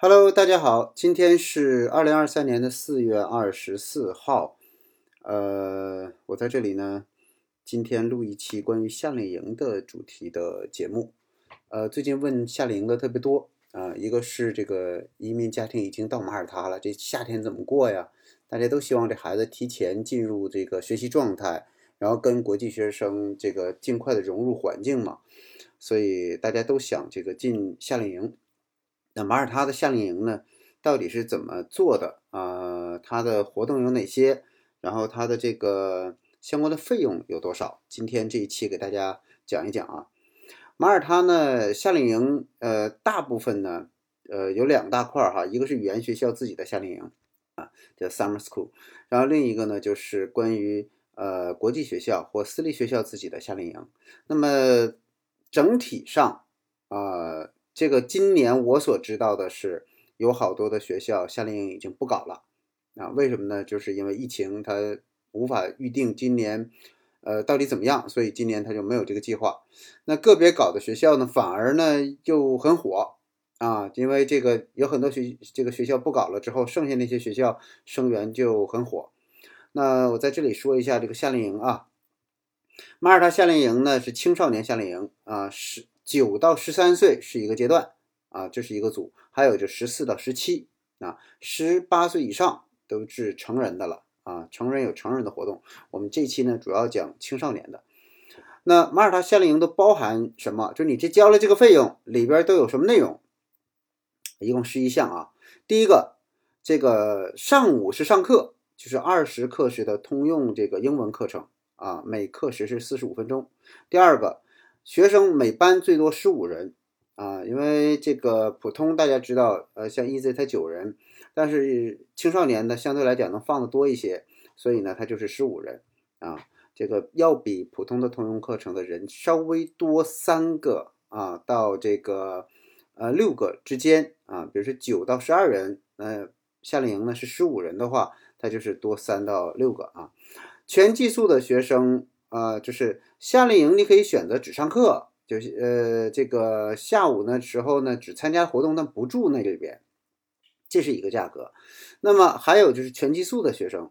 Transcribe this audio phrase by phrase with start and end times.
[0.00, 4.56] Hello，大家好，今天是二零二三年的四月二十四号，
[5.24, 7.04] 呃，我在这里呢，
[7.64, 11.12] 今天录一期关于夏令营的主题的节目。
[11.70, 18.10] 呃，最近问夏令营的特别多啊、一个是这个移民家庭已经到马耳他了，这夏天怎么过呀？
[18.48, 21.66] 大家都希望这孩子提前进入这个学习状态，
[21.98, 25.18] 然后跟国际学生这个尽快的融入环境嘛，
[25.80, 28.36] 所以大家都想这个进夏令营。
[29.18, 30.42] 那马耳他的夏令营呢，
[30.80, 34.44] 到底是怎么做的啊、它的活动有哪些？
[34.80, 37.80] 然后它的这个相关的费用有多少？
[37.88, 40.06] 今天这一期给大家讲一讲啊。
[40.76, 43.88] 马耳他呢，夏令营呃，大部分呢，
[44.30, 47.10] 呃，有两大块哈，一个是语言学校自己的夏令营
[47.56, 48.70] 啊，叫 summer school，
[49.08, 53.88] 然后另一个呢就是关于呃国际学校或私立学校自己的夏令营。
[54.28, 54.92] 那么
[55.50, 56.44] 整体上
[56.86, 59.86] 啊、这个今年我所知道的是，
[60.16, 62.42] 有好多的学校夏令营已经不搞了
[62.96, 63.10] 啊？
[63.10, 63.62] 为什么呢？
[63.62, 64.98] 就是因为疫情，它
[65.30, 66.72] 无法预定今年，
[67.20, 69.60] 呃，到底怎么样，所以今年它就没有这个计划。
[70.06, 73.14] 那个别搞的学校呢，反而呢就很火
[73.58, 79.10] 啊，因为这个有很多学这个学校不搞了之后，剩下那些学校生源就很火。
[79.70, 81.86] 那我在这里说一下这个夏令营啊，
[82.98, 87.90] 马耳他夏令营呢是青少年夏令营啊，十九到十三岁是一个阶段
[88.30, 90.66] 啊，这是一个组，还有就十四到十七
[91.00, 95.62] 啊，十八岁以上都是成人的了啊，成人有成人的活动。
[95.90, 97.82] 我们这期呢主要讲青少年的。
[98.64, 100.72] 那马耳他夏令营都包含什么？
[100.74, 103.20] 就你这交了这个费用里边都有什么内容？
[104.38, 105.32] 一共十一项啊。
[105.66, 106.16] 第一个，
[106.62, 113.50] 这个上午是上课，就是二十课时的通用这个英文课程啊，每课时是四十五分钟。
[113.90, 114.40] 第二个，
[114.88, 116.72] 学生每班最多十五人
[117.14, 120.96] 啊，因为这个普通大家知道，呃，像 EZ 它九人，
[121.34, 124.24] 但是青少年呢相对来讲能放的多一些，
[124.56, 125.82] 所以呢它就是十五人
[126.20, 126.38] 啊。
[126.74, 132.48] 这个要比普通的通用课程的人稍微多三个啊，到这个
[132.94, 136.30] 呃六个之间啊，比如说九到十二人，呃，
[136.62, 140.12] 夏令营呢是十五人的话，它就是多三到六个啊。
[140.66, 149.80] 全寄宿的学生啊、就是夏令营你可以选择只上课，就是呃这个下午呢时候呢只参加活动但不住那里边，
[150.68, 151.52] 这是一个价格。
[152.00, 153.90] 那么还有就是全寄宿的学生。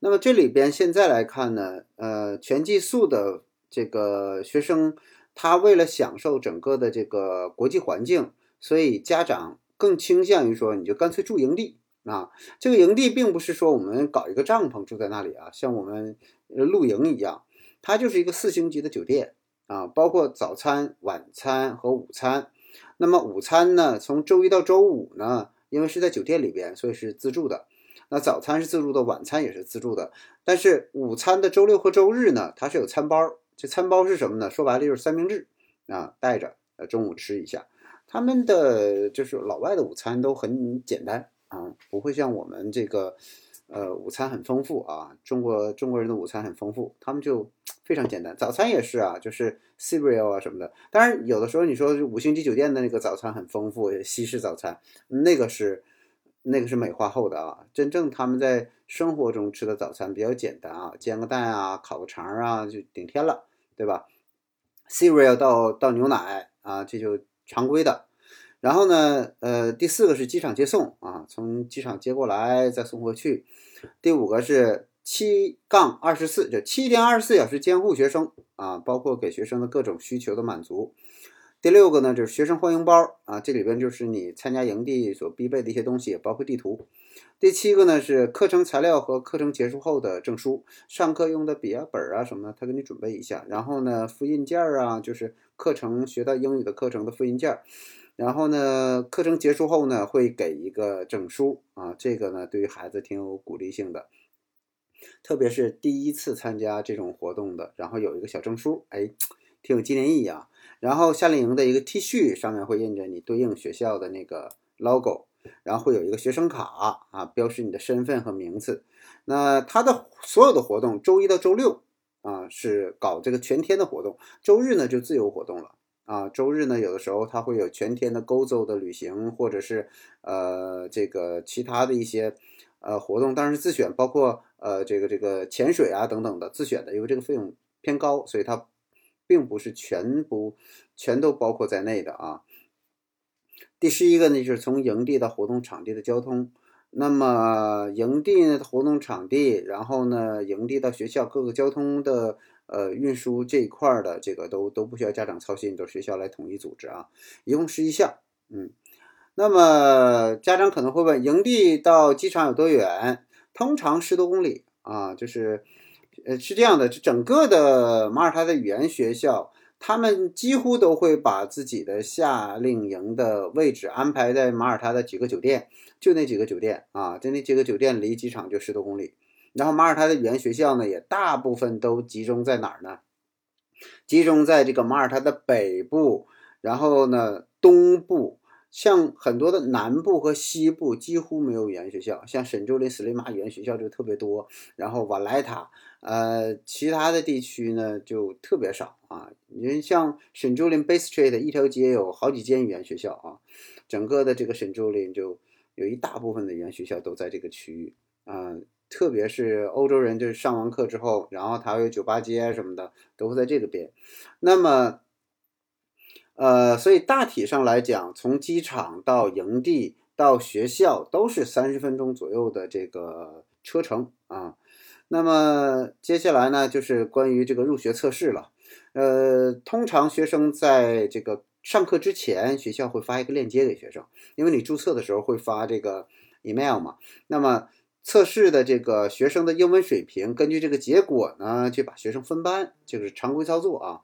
[0.00, 4.94] 那么这里边现在来看呢，呃，全寄宿的这个学生，
[5.34, 12.30] 他为了享受整个的这个国际环境，所以家长更倾向于说，你就干脆住营地啊。
[12.60, 16.16] 这个营地并不是说我们搞一个帐篷住在那里啊，像我们
[16.46, 17.42] 露营一样，
[17.88, 19.32] 它就是一个四星级的酒店
[19.66, 22.50] 啊，包括早餐、晚餐和午餐。
[22.98, 27.64] 那么午餐呢，从周一到周五呢，因为是在酒店里边，所以是自助的。
[28.10, 30.12] 那早餐是自助的，晚餐也是自助的，
[30.44, 33.38] 但是午餐的周六和周日呢，它是有餐包。
[33.56, 34.50] 这餐包是什么呢？
[34.50, 35.46] 说白了就是三明治
[35.86, 37.68] 啊，带着呃中午吃一下。
[38.06, 43.16] 他们的就是老外的午餐都很简单啊，不会像我们这个
[43.68, 45.16] 呃午餐很丰富啊。
[45.24, 47.50] 中国中国人的午餐很丰富，他们就
[47.84, 48.36] 非常简单。
[48.36, 50.72] 早餐也是啊，就是 cereal 啊什么的。
[50.90, 55.84] 当然有的时候你说五星级酒店的那个早餐很丰富，西式早餐那个是。
[56.42, 63.44] 那个是美化后的啊，真正他们在生活中吃的早餐比较简单啊，煎个蛋啊，烤个肠啊，就顶天了，
[63.76, 64.06] 对吧
[64.88, 68.06] ？cereal 到到牛奶啊，这就常规的。
[68.60, 73.44] 然后呢，呃，第四个是机场接送啊，从机场接过来再送回去。
[74.02, 80.92] 第五个是七杠二十四，就七天二十四小时监护学生啊，包括给学生的各种需求的满足。
[81.60, 86.86] 第六个呢，就是学生欢迎包啊，这里边就是你参加营地所必备的一些东西，包括地图。
[87.40, 93.44] 第七个呢是课程材料和课程结束后的证书，上课用的笔啊、本啊什么的，他给你准备一下。
[93.48, 97.58] 然后呢，复印件啊，就是课程学到英语的课程的复印件。
[98.18, 104.08] 然后呢，课程结束后呢，会给一个证书啊，这个呢对于孩子挺有鼓励性的，
[105.22, 109.12] 特别是第一次参加这种活动的，然后有一个小证书，哎，
[109.62, 110.48] 挺有纪念意义啊。
[110.80, 115.26] 然后夏令营的一个 T 恤上面会印着你对应学校的那个 logo，
[115.62, 118.82] 然后会有一个学生卡啊，标识你的身份和名字。
[119.26, 121.82] 那它的所有的活动，周一到周六
[122.22, 125.76] 啊是搞这个全天的活动，周日呢就自由活动了
[126.08, 126.28] 啊。
[126.28, 129.88] 周日呢有的时候它会有全天的 GoZo 的旅行，或者是
[130.22, 132.34] 呃这个其他的一些
[132.80, 138.66] 呃活动，当然是自选，包括呃这个这个潜水啊等等的自选的，因为这个费用偏高，所以它。
[139.30, 140.56] 并不是全部
[140.96, 142.40] 全都包括在内的啊。
[143.78, 146.50] 第十一个呢，就是从营地到活动场地的交通。
[146.88, 157.08] 那么营地，活动场地，然后呢，营地到学校各个交通的呃运输这一块的这个都都不需要家长操心，都是学校来统一组织啊。
[157.44, 158.14] 一共十一项，
[158.48, 158.70] 嗯。
[159.34, 163.24] 那么家长可能会问，营地到机场有多远？
[163.52, 165.64] 通常十多公里啊，就是
[166.24, 169.52] 呃是这样的，整个的马耳他的语言学校。
[169.80, 175.68] 他们几乎都会把自己的夏令营的位置安排在马耳他的几个酒店，
[176.00, 179.14] 就那几个酒店啊，就那几个酒店离机场就十多公里。
[179.58, 183.00] 然后马耳他的语言学校呢，也大部分都集中在哪儿呢？
[184.06, 186.28] 集中在这个马耳他的北部，
[186.60, 188.38] 然后呢东部。
[188.70, 194.46] 像很多的南部和西部几乎没有语言学校，像沈州林、斯里马语言学校就特别多，
[194.76, 195.70] 然后瓦莱塔，
[196.00, 199.32] 呃，其他的地区呢就特别少啊。
[199.46, 203.40] 你像沈州林 Bay Street 一条街有好几间语言学校啊，
[203.88, 205.38] 整个的这个沈州林就
[205.74, 207.94] 有一大部分的语言学校都在这个区域
[208.24, 208.54] 啊，
[208.88, 213.90] 特别是欧洲人就是上完课之后，然后他有酒吧街什么的都会在这个边，
[214.40, 215.00] 那么。
[216.40, 224.54] 呃，所以大体上来讲，从机场到营地到学校都是三十分钟左右的这个车程啊。
[225.08, 228.52] 那么接下来呢，就是关于这个入学测试了。
[228.92, 234.04] 呃，通常学生在这个上课之前，学校会发一个链接给学生，
[234.36, 236.06] 因为你注册的时候会发这个
[236.42, 236.98] email 嘛。
[237.26, 237.66] 那么
[238.02, 244.00] 测试的这个学生的英文水平，根据这个结果呢，去把学生分班，就是常规操作啊。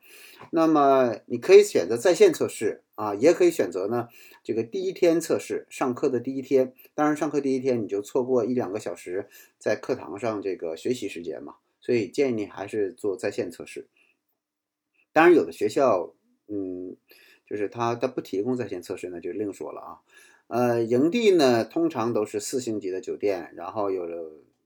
[0.51, 4.09] 那么你可以选择在线测试啊，也可以选择呢
[4.43, 6.75] 这个第一天测试，上课的第一天。
[6.95, 13.89] 当然，上课第一天你就错过一两个小时在课堂上这个学习时间嘛，所以建议你还是做在线测试。
[15.13, 16.13] 当然，有的学校，
[16.49, 16.97] 嗯，
[17.47, 19.99] 就是他他不提供在线测试那，就另说了啊。
[20.47, 24.07] 呃，营地呢，通常都是四星级的酒店，然后有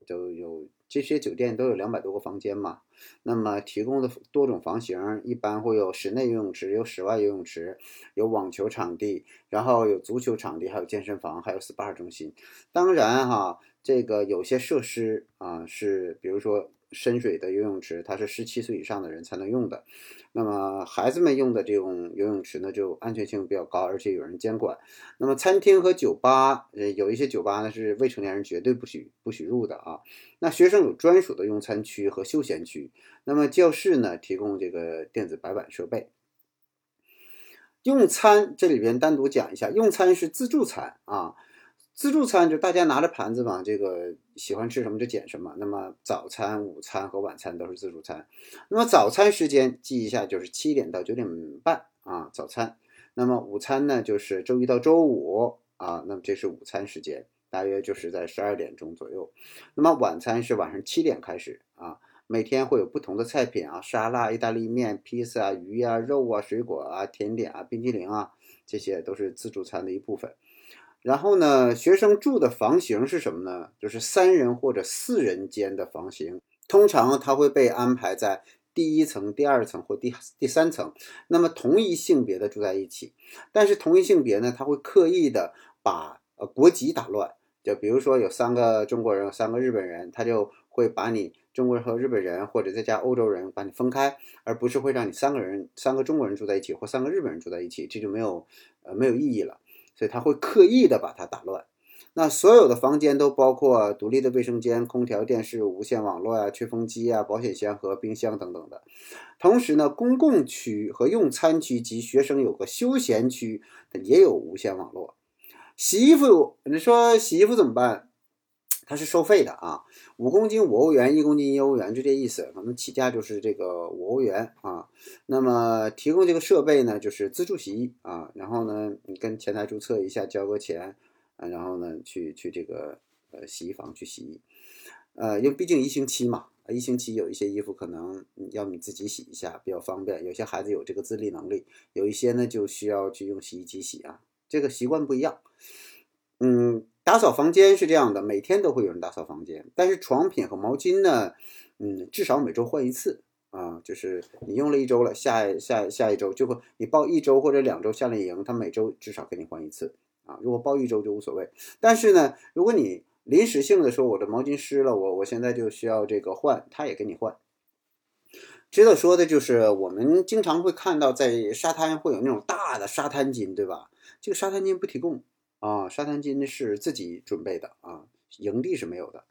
[0.07, 2.81] 都有这些酒店都有两百多个房间嘛。
[3.23, 7.79] 那么提供的多种房型，一般会有室内游泳池，有室外游泳池，
[8.15, 12.35] 有网球场地，然后有足球场地，还有健身房，还有 SPA 中心。
[12.73, 16.71] 当然哈，这个有些设施啊是，比如说。
[16.93, 19.85] 深水的游泳池，它是十七岁以上的人才能用的。
[20.33, 24.79] 那么孩子们用的这种游泳池呢，就安全性比较高，而且有人监管。
[25.19, 30.01] 那么餐厅和酒吧，呃，有一些酒吧呢是未成年人绝对不许不许入的啊。
[30.39, 32.91] 那学生有专属的用餐区和休闲区。
[33.25, 36.09] 那么教室呢，提供这个电子白板设备。
[37.83, 41.35] 用餐这里边单独讲一下，用餐是自助餐啊。
[41.99, 45.57] 自助餐就大家拿着盘子嘛，这个喜欢吃什么就点什么。
[45.59, 48.29] 那么早餐、午餐和晚餐都是自助餐。
[48.69, 51.27] 那么早餐时间记一下，就是七点到九点
[51.65, 52.77] 半啊，早餐。
[53.15, 59.33] 那么午餐呢，就是周一到周五啊，那么这是午餐时间，大约就是在十二点钟左右。
[59.75, 61.99] 那么晚餐是晚上七点开始啊，
[62.29, 68.35] 每天会有不同的菜品啊，沙拉、意大利面、披萨、鱼啊、肉啊、水果啊、甜点啊、冰激凌啊，
[68.65, 70.33] 这些都是自助餐的一部分。
[71.03, 73.71] 然后呢，学生住的房型是什么呢？
[73.79, 78.43] 就是三人或者四人间的房型，通常他会被安排在
[78.75, 80.93] 第一层、第二层或第第三层。
[81.29, 83.13] 那么同一性别的住在一起，
[83.53, 87.33] 但是同一性别呢，他会刻意的把呃国籍打乱。
[87.63, 98.47] 就比如说有三个中国人、有三个日本人，他就会把你中国人和日本人或者再加欧洲人把你分开，而不是会让你三个人、三个中国人住在一起或三个日本人住在一起，这就没有
[98.83, 99.61] 呃没有意义了。
[99.99, 101.65] 所以他会刻意的把它打乱。
[102.15, 108.83] 那所有的房间都包括独立的卫生间、空调、电视、无线网络啊、吹风机啊、保险箱和冰箱等等的。
[109.39, 113.63] 同时呢，公共区和用餐区及学生有个休闲区，
[114.03, 115.17] 也有无线网络。
[115.77, 118.08] 洗衣服，你说洗衣服怎么办？
[118.89, 119.85] 它是收费的啊，
[120.17, 122.51] 五公斤五欧元，一公斤一欧元，就这意思。
[122.55, 124.89] 反正起价就是这个五欧元啊。
[125.27, 128.33] 那么提供这个设备呢，就是自助洗衣啊。
[128.35, 130.97] 然后呢，你跟前台注册一下，交个钱
[131.37, 132.99] 啊，然后呢，去去这个
[133.31, 134.41] 呃洗衣房去洗衣。
[135.17, 140.25] 呃，因为毕竟一星期嘛，一星期有一些衣服可能要你自己洗一下，比较方便。
[140.25, 144.23] 有些孩子有这个自理能力，有一些呢就需要去用洗衣机洗啊。
[144.49, 145.41] 这个习惯不一样，
[146.41, 146.87] 嗯。
[147.09, 151.33] 打扫房间是这样的，每天都会有人打扫房间，但是床品和毛巾呢，
[151.79, 153.81] 嗯，至少每周换一次啊。
[153.83, 159.95] 就是你用了一周了，下下下一周就会你报一周或者两周夏令营，他每周至少给你换一次
[160.27, 160.39] 啊。
[160.43, 161.49] 如果报一周就无所谓，
[161.81, 167.35] 但是呢，如果你临时性的说我的毛巾湿了，我我现在就需要这个换，他也给你换。
[168.71, 173.89] 值得说的就是，我们经常会看到在沙滩会有那种大的沙滩巾，对吧？
[174.21, 175.23] 这个沙滩巾不提供
[175.61, 178.05] 啊，沙滩巾是自己准备的啊，
[178.39, 179.25] 营地是没有的。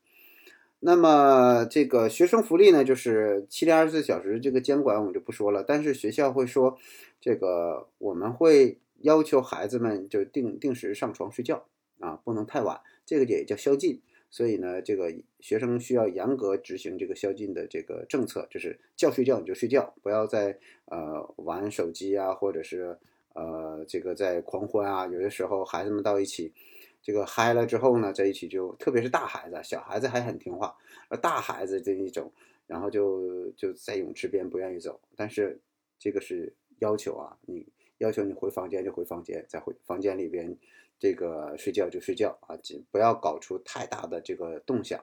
[0.79, 6.77] 那么这个学生福利呢，就是七天二十四小时这个监管我们就不说了，但是学校会说，
[7.19, 11.65] 这个我们会要求孩子们就定定时上床睡觉
[11.99, 14.01] 啊，不能太晚，这个也叫宵禁。
[14.29, 22.99] 所以呢，这个学生需要严格执行这个宵禁的这个政策，就是叫睡觉你就睡觉，不要再呃玩手机啊，或者是
[23.37, 25.07] 呃这个在狂欢啊。
[25.07, 26.51] 有的时候孩子们到一起。
[26.99, 30.75] 这个嗨了之后呢，在一起就特别是大孩子，小孩子还很听话，
[31.07, 32.29] 而大孩子这一种，
[32.65, 34.99] 然后就就在泳池边不愿意走。
[35.15, 35.57] 但是
[35.97, 37.65] 这个是要求啊，你
[37.99, 40.53] 要求你回房间就回房间，在回房间里边
[40.99, 42.57] 这个睡觉就睡觉啊，
[42.91, 45.01] 不要搞出太大的这个动向。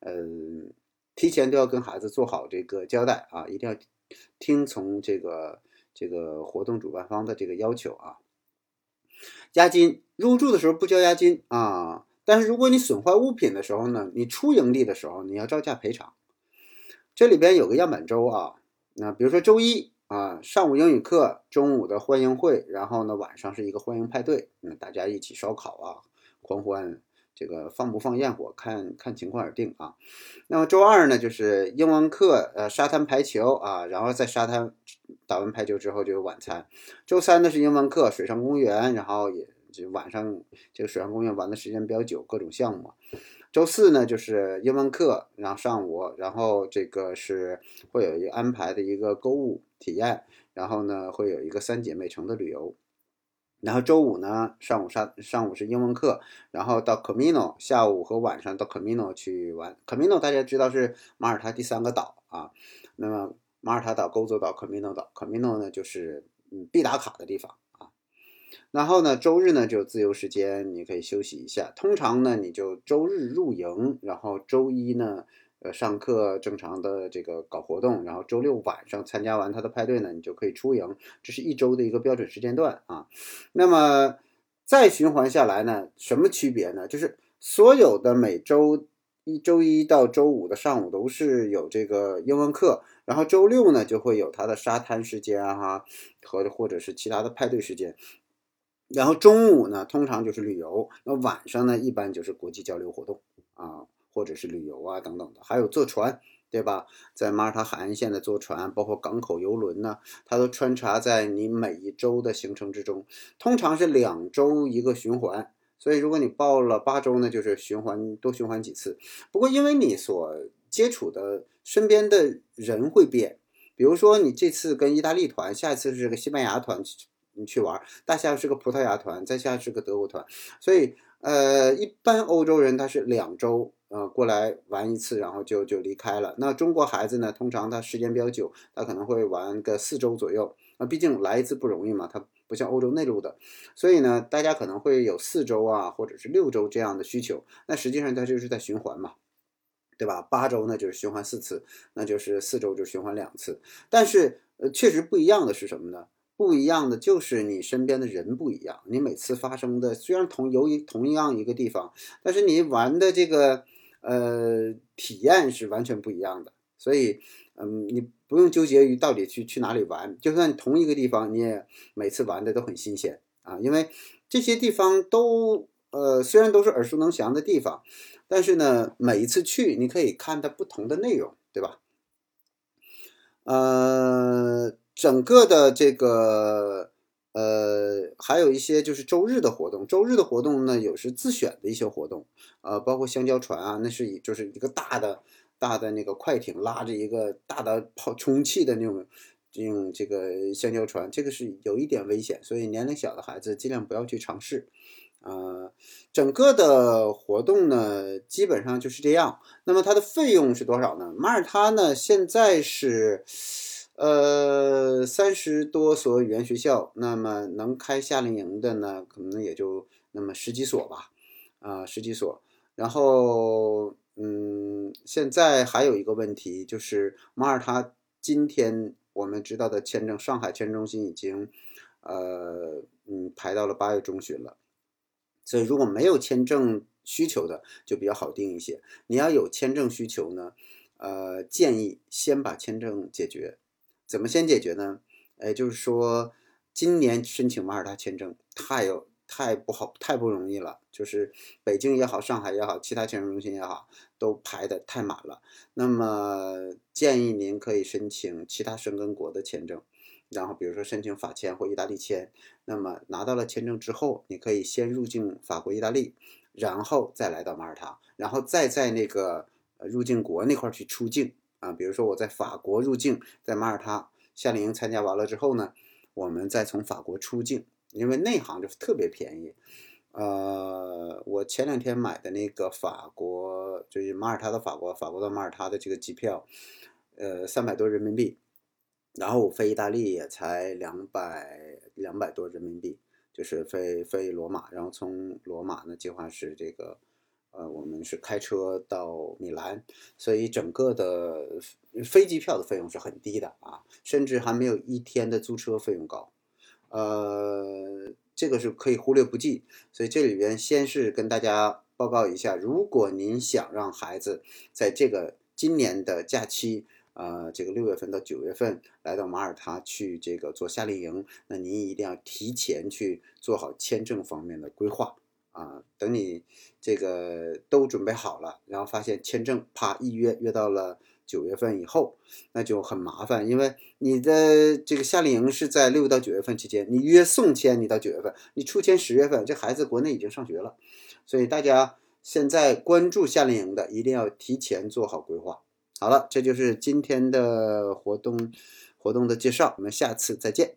[0.00, 0.70] 嗯，
[1.14, 3.74] 提前都要跟孩子做好这个交代啊，一定要
[4.38, 5.58] 听从这个
[5.96, 8.18] 这个活动主办方的这个要求啊。
[9.54, 16.12] 押金入住的时候不交押金啊，但是如果你损坏物品的时候呢，你出营地的时候你要照价赔偿。
[17.14, 18.56] 这里边有个样板周啊，
[18.92, 26.04] 那比如说周一啊，上午英语课，中午的欢迎会，然后呢晚上是一个欢迎派对，嗯大家一起烧烤啊，
[26.42, 27.00] 狂欢。
[27.36, 29.94] 这个放不放焰火，看看情况而定啊。
[30.48, 34.72] 那么周二呢，就是英文课，呃，沙滩排球啊，然后在沙滩
[35.26, 36.66] 打完排球之后就有晚餐。
[37.04, 40.40] 周三呢是英文课，水上公园，然后也就晚上
[40.72, 42.92] 这个水上公园玩的时间比较久，各种项目。
[43.52, 47.60] 周四呢就是英文课，然后上午，然后这个是
[47.92, 50.24] 会有一个安排的一个购物体验，
[50.54, 52.74] 然后呢会有一个三姐妹城的旅游。
[53.60, 56.20] 然后周五呢，上午上上午是英文课，
[56.50, 59.76] 然后到 Camino，下午和晚上到 Camino 去玩。
[59.86, 62.50] Camino 大家知道是马耳他第三个岛啊，
[62.96, 67.88] 那么马耳他岛、勾洲岛、Camino 岛，Camino 呢就是嗯必打卡的地方啊。
[68.70, 71.72] 然后呢，周日呢就自由时间，你可以休息一下。
[71.74, 75.24] 通常呢，你就周日入营，然后周一呢。
[75.72, 80.96] 上课正常的这个搞活动，然后周六晚上参加完他的派对呢，你就可以出营。
[81.22, 83.06] 这是一周的一个标准时间段啊。
[83.52, 84.16] 那么
[84.64, 86.88] 再循环下来呢，什么区别呢？
[86.88, 88.86] 就是所有的每周
[89.24, 95.84] 一周一到周五的上午都是有这个英文课，然后周六呢就会有他的沙滩时间哈
[96.22, 97.96] 和或者是其他的派对时间，
[98.88, 103.20] 然后中午呢通常就是旅游，那晚上呢一般就是国际交流活动。
[104.16, 106.18] 或者是旅游啊等等的，还有坐船，
[106.50, 106.86] 对吧？
[107.12, 113.04] 在马耳他海岸线的坐船，包括港口游轮呢，它都穿插在你每一周的行程之中。
[113.38, 118.96] 通常是两周一个循环，所以如果你报了八周呢，就是循环多循环几次。
[119.30, 120.34] 不过因为你所
[120.70, 123.38] 接触的身边的人会变，
[123.74, 126.82] 比如说你这次跟意大利团，下一次是个西班牙团，
[127.34, 130.24] 你去玩，大下是个葡萄牙团，再下是个德国团，
[130.58, 133.72] 所以呃，一般欧洲人他是两周。
[133.88, 136.34] 呃，过来玩一次，然后就就离开了。
[136.38, 137.30] 那中国孩子呢？
[137.30, 140.56] 通常他时间比较久，他可能会玩个四周左右。
[140.76, 143.36] 啊，毕竟来一次不容易嘛，他不像欧洲内陆的，
[143.76, 147.44] 所以呢，大家可能会有四周啊，或者是六周这样的需求。
[147.68, 149.12] 那实际上他就是在循环嘛，
[149.96, 150.20] 对吧？
[150.20, 153.60] 八周呢就是循环四次，那就是四周就循环两次。
[153.88, 156.08] 但是呃，确实不一样的是什么呢？
[156.36, 158.80] 不一样的就是你身边的人不一样。
[158.84, 163.64] 你每次发生的虽然同由于同样一个地方，但是你玩的这个。
[164.02, 167.18] 呃，体验是完全不一样的，所以，
[167.56, 173.88] 嗯，你不用纠结于到底去去哪里玩，就算同一个地方，你也每次玩的都很新鲜啊，因为
[174.28, 177.82] 这些地方都，呃，虽然都是耳熟能详的地方，
[178.28, 181.80] 但是呢，每一次去你可以看到不同的内容，对吧？
[183.42, 186.90] 呃，整个的这个。
[187.38, 192.24] 呃，还有一些就是周日的活动，周日的活动呢，有时自选的一些活动，
[192.62, 195.20] 呃，包括香蕉船啊，那是以就是一个大的
[195.58, 199.04] 大的那个快艇拉着一个大的泡充气的那种
[199.52, 204.70] 用这个香蕉船，这个是有一点危险，所以年龄小的孩子尽量不要去尝试。
[205.20, 205.70] 呃，
[206.14, 209.40] 整个的活动呢，基本上就是这样。
[209.64, 211.12] 那么它的费用是多少呢？
[211.18, 213.26] 马耳他呢，现在是。
[213.96, 221.10] 呃，三十多所语言学校，那么能开夏令营的呢，可能也就那么十几所吧，
[221.60, 222.42] 啊，十几所。
[222.74, 231.48] 然后，嗯，现在还有一个问题就是，马耳他今天我们知道的签证，上海签证中心已经，
[232.02, 234.58] 呃，嗯，排到了八月中旬了。
[235.42, 238.82] 所以，如果没有签证需求的，就比较好定一些。
[239.06, 240.52] 你要有签证需求呢，
[240.98, 243.56] 呃，建议先把签证解决。
[244.06, 245.00] 怎么先解决呢？
[245.38, 246.32] 哎，就是说，
[246.72, 250.78] 今年申请马耳他签证太有太不好，太不容易了。
[250.92, 251.32] 就是
[251.62, 255.42] 北京也好，上海也好，其他签证中心也好，都排的太满了。
[255.74, 259.82] 那么建议您可以申请其他申根国的签证，
[260.30, 262.30] 然后比如说申请法签或意大利签。
[262.64, 266.14] 那么拿到了签证之后，你可以先入境法国、意大利，
[266.52, 269.48] 然后再来到马耳他，然后再在那个
[269.80, 271.34] 入境国那块去出境
[271.66, 271.72] 啊。
[271.72, 275.72] 比如说我在法国入境，在马耳他夏令营参加完了之后呢，
[276.14, 277.66] 我们再从法国出境。
[277.92, 279.54] 因为内行就特别便宜，
[280.12, 286.44] 呃，我前两天买的那个法国，就是马耳他的法国，法国到马耳他的这个机票，
[287.16, 288.36] 呃，三百多人民币，
[289.14, 292.98] 然后我飞意大利也才两百两百多人民币，
[293.32, 296.98] 就是飞飞罗马，然后从罗马呢，计划是这个，
[297.56, 299.82] 呃，我们是开车到米兰，
[300.18, 301.48] 所以整个的
[302.04, 306.30] 飞机票的费用是很低的啊，甚至还没有一天的租车费用高。
[306.90, 316.84] 呃，这个是可以忽略不计，所以这里边先是跟大家报告一下，如果您想让孩子在这个今年的假期，
[317.14, 325.16] 呃，这个六月份到九月份来到马耳他去这个做夏令营，那您一定要提前去做好签证方面的规划
[325.56, 325.82] 啊。
[325.98, 326.44] 等你
[326.80, 330.98] 这个都准备好了，然后发现签证啪一约约到了。
[331.26, 332.16] 九月份以后，
[332.52, 340.76] 那就很麻烦，因为你的这个夏令营是在六到九月份期间，你约送签，你到九月份，你出签十月份，这孩子国内已经上学了，
[341.26, 345.62] 所以大家现在关注夏令营的，一定要提前做好规划。
[345.98, 348.52] 好了，这就是今天的活动
[348.96, 350.76] 活动的介绍，我们下次再见。